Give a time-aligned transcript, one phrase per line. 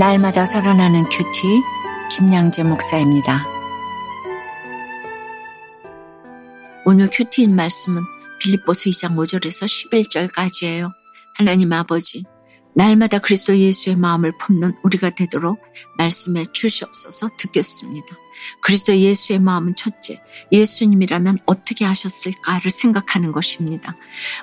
[0.00, 1.62] 날마다 살아나는 큐티
[2.10, 3.44] 김양재 목사입니다.
[6.86, 8.02] 오늘 큐티인 말씀은
[8.40, 9.66] 빌립보서 2장 5절에서
[10.30, 10.90] 11절까지예요.
[11.34, 12.24] 하나님 아버지,
[12.74, 15.60] 날마다 그리스도 예수의 마음을 품는 우리가 되도록
[15.98, 18.16] 말씀해 주시옵소서 듣겠습니다.
[18.60, 23.96] 그리스도 예수의 마음은 첫째, 예수님이라면 어떻게 하셨을까를 생각하는 것입니다.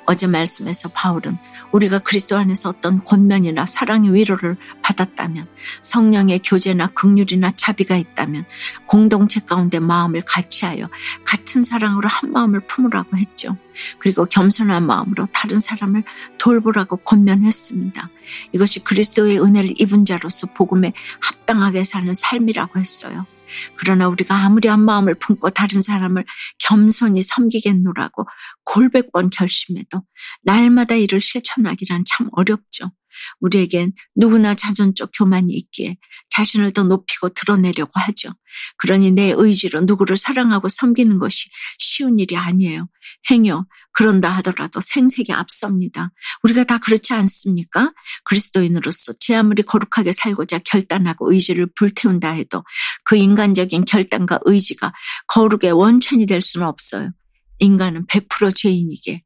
[0.05, 1.37] 어제 말씀에서 바울은
[1.71, 5.47] 우리가 그리스도 안에서 어떤 권면이나 사랑의 위로를 받았다면,
[5.81, 8.45] 성령의 교제나 극률이나 자비가 있다면,
[8.85, 10.89] 공동체 가운데 마음을 같이하여
[11.25, 13.57] 같은 사랑으로 한 마음을 품으라고 했죠.
[13.99, 16.03] 그리고 겸손한 마음으로 다른 사람을
[16.37, 18.09] 돌보라고 권면했습니다.
[18.53, 23.25] 이것이 그리스도의 은혜를 입은 자로서 복음에 합당하게 사는 삶이라고 했어요.
[23.75, 26.25] 그러나 우리가 아무리 한 마음을 품고 다른 사람을
[26.59, 28.25] 겸손히 섬기겠노라고
[28.63, 30.03] 골백 번 결심해도
[30.43, 32.91] 날마다 이를 실천하기란 참 어렵죠.
[33.39, 35.97] 우리에겐 누구나 자존적 교만이 있기에
[36.29, 38.29] 자신을 더 높이고 드러내려고 하죠.
[38.77, 42.87] 그러니 내 의지로 누구를 사랑하고 섬기는 것이 쉬운 일이 아니에요.
[43.29, 46.11] 행여 그런다 하더라도 생색이 앞섭니다.
[46.43, 47.93] 우리가 다 그렇지 않습니까?
[48.25, 52.63] 그리스도인으로서 제 아무리 거룩하게 살고자 결단하고 의지를 불태운다 해도
[53.03, 54.93] 그 인간적인 결단과 의지가
[55.27, 57.11] 거룩의 원천이 될 수는 없어요.
[57.59, 59.23] 인간은 100% 죄인이게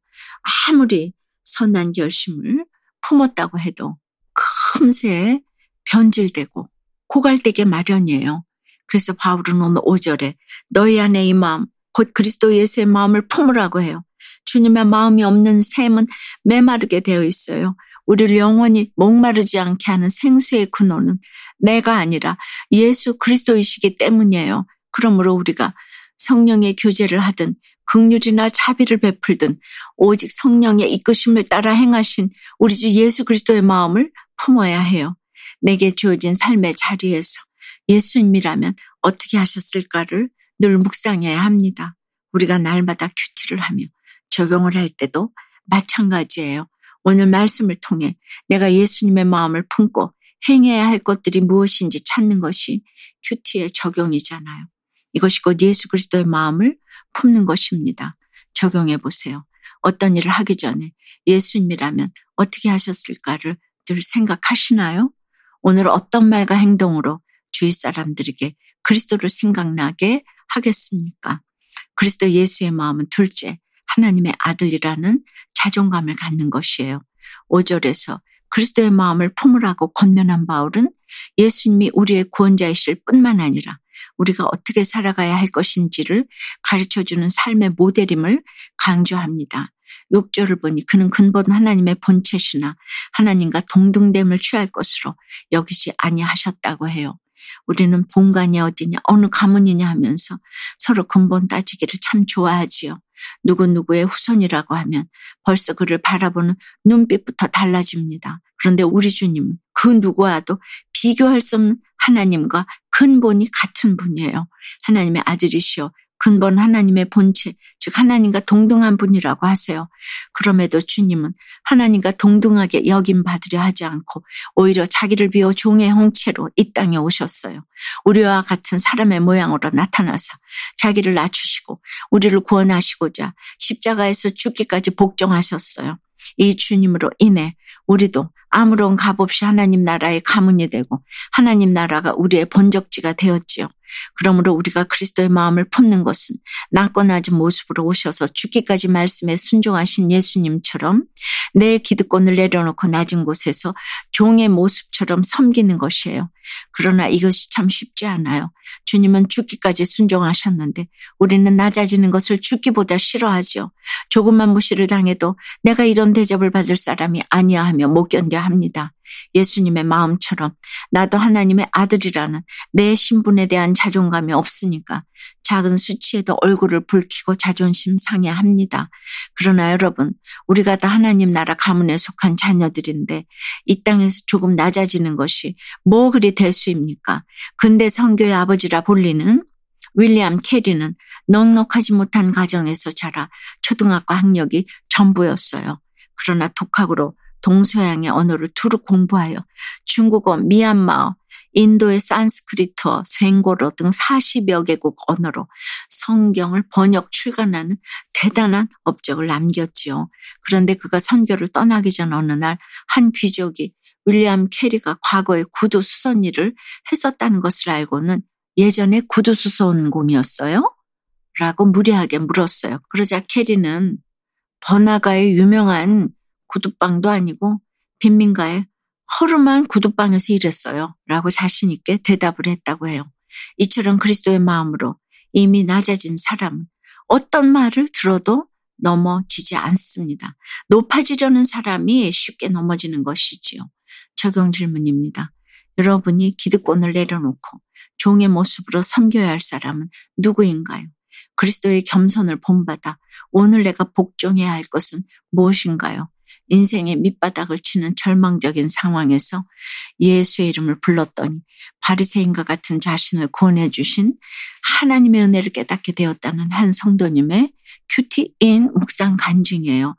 [0.66, 1.12] 아무리
[1.44, 2.64] 선한 결심을
[3.02, 3.96] 품었다고 해도
[4.32, 5.40] 금세
[5.84, 6.68] 변질되고
[7.08, 8.44] 고갈되게 마련이에요.
[8.86, 10.34] 그래서 바울은 오늘 5절에
[10.70, 14.02] 너희 안에 이 마음 곧 그리스도 예수의 마음을 품으라고 해요.
[14.46, 16.06] 주님의 마음이 없는 샘은
[16.44, 17.76] 메마르게 되어 있어요.
[18.06, 21.18] 우리를 영원히 목마르지 않게 하는 생수의 근원은
[21.58, 22.36] 내가 아니라
[22.70, 24.66] 예수 그리스도이시기 때문이에요.
[24.90, 25.74] 그러므로 우리가
[26.22, 29.58] 성령의 교제를 하든 극률이나 자비를 베풀든
[29.96, 34.10] 오직 성령의 이끄심을 따라 행하신 우리 주 예수 그리스도의 마음을
[34.42, 35.16] 품어야 해요.
[35.60, 37.40] 내게 주어진 삶의 자리에서
[37.88, 41.96] 예수님이라면 어떻게 하셨을까를 늘 묵상해야 합니다.
[42.32, 43.84] 우리가 날마다 큐티를 하며
[44.30, 45.30] 적용을 할 때도
[45.64, 46.66] 마찬가지예요.
[47.04, 48.16] 오늘 말씀을 통해
[48.48, 50.12] 내가 예수님의 마음을 품고
[50.48, 52.82] 행해야 할 것들이 무엇인지 찾는 것이
[53.28, 54.66] 큐티의 적용이잖아요.
[55.12, 56.76] 이것이 곧 예수 그리스도의 마음을
[57.12, 58.16] 품는 것입니다.
[58.54, 59.44] 적용해 보세요.
[59.80, 60.92] 어떤 일을 하기 전에
[61.26, 63.56] 예수님이라면 어떻게 하셨을까를
[63.86, 65.12] 늘 생각하시나요?
[65.60, 71.40] 오늘 어떤 말과 행동으로 주위 사람들에게 그리스도를 생각나게 하겠습니까?
[71.94, 75.22] 그리스도 예수의 마음은 둘째, 하나님의 아들이라는
[75.54, 77.02] 자존감을 갖는 것이에요.
[77.48, 80.90] 5절에서 그리스도의 마음을 품으라고 권면한 바울은
[81.38, 83.78] 예수님이 우리의 구원자이실 뿐만 아니라
[84.18, 86.26] 우리가 어떻게 살아가야 할 것인지를
[86.62, 88.42] 가르쳐 주는 삶의 모델임을
[88.76, 89.72] 강조합니다.
[90.12, 92.76] 6절을 보니 그는 근본 하나님의 본체시나
[93.12, 95.14] 하나님과 동등됨을 취할 것으로
[95.52, 97.18] 여기지 아니하셨다고 해요.
[97.66, 100.38] 우리는 본관이 어디냐, 어느 가문이냐 하면서
[100.78, 102.98] 서로 근본 따지기를 참 좋아하지요.
[103.44, 105.06] 누구누구의 후손이라고 하면
[105.44, 106.54] 벌써 그를 바라보는
[106.84, 108.40] 눈빛부터 달라집니다.
[108.56, 110.58] 그런데 우리 주님은 그 누구와도
[110.92, 112.66] 비교할 수 없는 하나님과
[113.02, 114.46] 근본이 같은 분이에요.
[114.84, 119.88] 하나님의 아들이시여 근본 하나님의 본체, 즉 하나님과 동등한 분이라고 하세요.
[120.32, 121.32] 그럼에도 주님은
[121.64, 124.24] 하나님과 동등하게 여김 받으려 하지 않고
[124.54, 127.64] 오히려 자기를 비워 종의 형체로 이 땅에 오셨어요.
[128.04, 130.34] 우리와 같은 사람의 모양으로 나타나서
[130.76, 131.80] 자기를 낮추시고
[132.12, 135.98] 우리를 구원하시고자 십자가에서 죽기까지 복종하셨어요.
[136.36, 137.56] 이 주님으로 인해
[137.88, 141.02] 우리도 아무런 값 없이 하나님 나라의 가문이 되고
[141.32, 143.68] 하나님 나라가 우리의 번적지가 되었지요.
[144.16, 146.36] 그러므로 우리가 그리스도의 마음을 품는 것은
[146.70, 151.04] 낮은 모습으로 오셔서 죽기까지 말씀에 순종하신 예수님처럼
[151.54, 153.74] 내 기득권을 내려놓고 낮은 곳에서
[154.12, 156.30] 종의 모습처럼 섬기는 것이에요.
[156.72, 158.50] 그러나 이것이 참 쉽지 않아요.
[158.86, 160.88] 주님은 죽기까지 순종하셨는데
[161.18, 163.70] 우리는 낮아지는 것을 죽기보다 싫어하죠.
[164.08, 168.92] 조금만 무시를 당해도 내가 이런 대접을 받을 사람이 아니야 하며 못 견뎌 합니다.
[169.34, 170.52] 예수님의 마음처럼
[170.90, 172.42] 나도 하나님의 아들이라는
[172.72, 175.04] 내 신분에 대한 자존감이 없으니까
[175.42, 178.88] 작은 수치에도 얼굴을 붉히고 자존심 상해합니다.
[179.34, 180.12] 그러나 여러분,
[180.46, 183.24] 우리가 다 하나님 나라 가문에 속한 자녀들인데
[183.66, 187.24] 이 땅에서 조금 낮아지는 것이 뭐 그리 대수입니까?
[187.56, 189.42] 근대 성교의 아버지라 불리는
[189.94, 190.94] 윌리엄 캐리는
[191.28, 193.28] 넉넉하지 못한 가정에서 자라
[193.62, 195.80] 초등학교 학력이 전부였어요.
[196.14, 199.44] 그러나 독학으로 동서양의 언어를 두루 공부하여
[199.84, 201.16] 중국어, 미얀마어,
[201.54, 205.48] 인도의 산스크리트어, 쇤고로 등 40여 개국 언어로
[205.88, 207.76] 성경을 번역 출간하는
[208.14, 210.08] 대단한 업적을 남겼지요.
[210.46, 212.58] 그런데 그가 선교를 떠나기 전 어느 날
[212.88, 213.72] 한 귀족이
[214.06, 216.54] 윌리엄 캐리가 과거에 구두 수선 일을
[216.90, 218.22] 했었다는 것을 알고는
[218.56, 220.74] 예전에 구두 수선공이었어요?
[221.38, 222.78] 라고 무리하게 물었어요.
[222.90, 223.96] 그러자 캐리는
[224.60, 226.08] 번화가의 유명한
[226.52, 227.60] 구두방도 아니고
[227.98, 228.66] 빈민가의
[229.20, 230.94] 허름한 구두방에서 일했어요.
[231.06, 233.10] 라고 자신있게 대답을 했다고 해요.
[233.58, 234.96] 이처럼 그리스도의 마음으로
[235.32, 236.66] 이미 낮아진 사람은
[237.08, 238.46] 어떤 말을 들어도
[238.78, 240.36] 넘어지지 않습니다.
[240.68, 243.68] 높아지려는 사람이 쉽게 넘어지는 것이지요.
[244.16, 245.32] 적용 질문입니다.
[245.78, 247.60] 여러분이 기득권을 내려놓고
[247.96, 249.88] 종의 모습으로 섬겨야 할 사람은
[250.18, 250.86] 누구인가요?
[251.36, 252.98] 그리스도의 겸손을 본받아
[253.30, 256.11] 오늘 내가 복종해야 할 것은 무엇인가요?
[256.52, 259.44] 인생의 밑바닥을 치는 절망적인 상황에서
[260.00, 261.40] 예수의 이름을 불렀더니
[261.80, 264.14] 바리새인과 같은 자신을 구원해 주신
[264.62, 267.52] 하나님의 은혜를 깨닫게 되었다는 한 성도님의
[267.88, 269.96] 큐티인 묵상 간증이에요.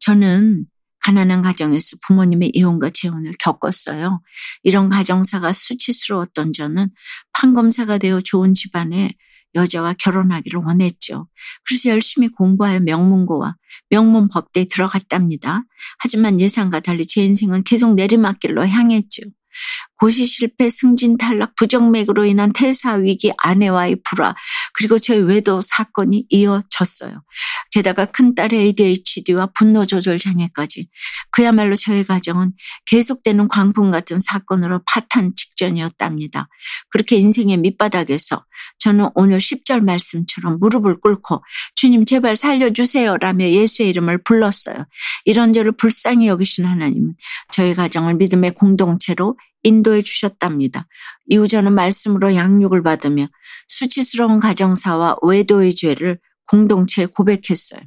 [0.00, 0.66] 저는
[1.04, 4.20] 가난한 가정에서 부모님의 이혼과 재혼을 겪었어요.
[4.64, 6.90] 이런 가정사가 수치스러웠던 저는
[7.32, 9.12] 판검사가 되어 좋은 집안에
[9.54, 11.28] 여자와 결혼하기를 원했죠.
[11.66, 13.56] 그래서 열심히 공부하여 명문고와
[13.90, 15.64] 명문법대에 들어갔답니다.
[15.98, 19.22] 하지만 예상과 달리 제 인생은 계속 내리막길로 향했죠.
[19.96, 24.34] 고시 실패, 승진 탈락, 부정맥으로 인한 퇴사 위기, 아내와의 불화,
[24.74, 27.22] 그리고 저희 외도 사건이 이어졌어요.
[27.70, 30.88] 게다가 큰딸의 ADHD와 분노 조절 장애까지.
[31.30, 32.52] 그야말로 저희 가정은
[32.86, 36.48] 계속되는 광풍 같은 사건으로 파탄 직전이었답니다.
[36.90, 38.44] 그렇게 인생의 밑바닥에서
[38.78, 41.42] 저는 오늘 10절 말씀처럼 무릎을 꿇고
[41.76, 44.84] 주님 제발 살려주세요 라며 예수의 이름을 불렀어요.
[45.24, 47.14] 이런 저를 불쌍히 여기신 하나님은
[47.52, 50.86] 저희 가정을 믿음의 공동체로 인도해 주셨답니다.
[51.26, 53.28] 이후 저는 말씀으로 양육을 받으며
[53.68, 57.80] 수치스러운 가정사와 외도의 죄를 공동체에 고백했어요.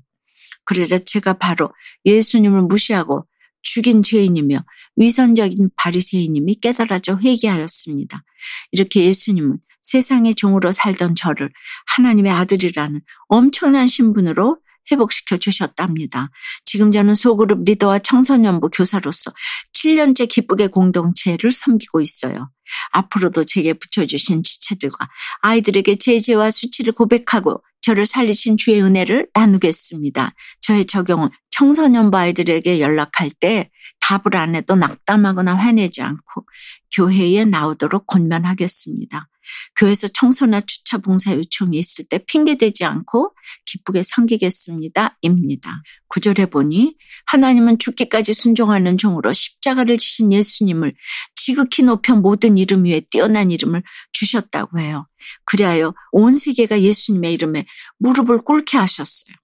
[0.66, 1.72] 그러자 제가 바로
[2.06, 3.26] 예수님을 무시하고
[3.62, 4.64] 죽인 죄인이며
[4.96, 8.24] 위선적인 바리새인님이 깨달아져 회개하였습니다.
[8.72, 11.52] 이렇게 예수님은 세상의 종으로 살던 저를
[11.88, 14.60] 하나님의 아들이라는 엄청난 신분으로
[14.92, 16.30] 회복시켜 주셨답니다.
[16.64, 19.32] 지금 저는 소그룹 리더와 청소년부 교사로서
[19.76, 22.50] 7년째 기쁘게 공동체를 섬기고 있어요.
[22.92, 25.08] 앞으로도 제게 붙여주신 지체들과
[25.42, 30.34] 아이들에게 제 죄와 수치를 고백하고 저를 살리신 주의 은혜를 나누겠습니다.
[30.62, 33.70] 저의 적용은 청소년부 아이들에게 연락할 때
[34.02, 36.46] 답을 안 해도 낙담하거나 화내지 않고
[36.96, 39.28] 교회에 나오도록 권면하겠습니다.
[39.78, 43.34] 교회에서 청소나 주차 봉사 요청이 있을 때 핑계대지 않고
[43.66, 45.18] 기쁘게 섬기겠습니다.
[45.22, 45.82] 입니다.
[46.08, 46.96] 구절해 보니
[47.26, 50.94] 하나님은 죽기까지 순종하는 종으로 십자가를 지신 예수님을
[51.36, 53.84] 지극히 높여 모든 이름 위에 뛰어난 이름을
[54.14, 55.08] 주셨다고 해요.
[55.46, 57.66] 그리하여 온 세계가 예수님의 이름에
[58.00, 59.36] 무릎을 꿇게 하셨어요.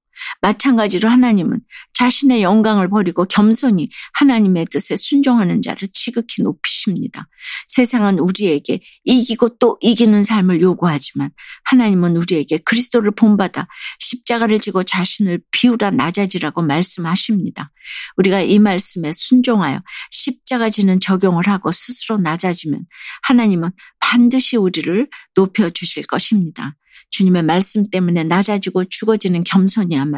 [0.41, 1.61] 마찬가지로 하나님은
[1.93, 7.27] 자신의 영광을 버리고 겸손히 하나님의 뜻에 순종하는 자를 지극히 높이십니다.
[7.67, 11.31] 세상은 우리에게 이기고 또 이기는 삶을 요구하지만
[11.65, 13.67] 하나님은 우리에게 그리스도를 본받아
[13.99, 17.71] 십자가를 지고 자신을 비우라 낮아지라고 말씀하십니다.
[18.17, 19.81] 우리가 이 말씀에 순종하여
[20.11, 22.85] 십자가 지는 적용을 하고 스스로 낮아지면
[23.23, 26.75] 하나님은 반드시 우리를 높여 주실 것입니다.
[27.11, 30.10] 주님의 말씀 때문에 낮아지고 죽어지는 겸손이야말로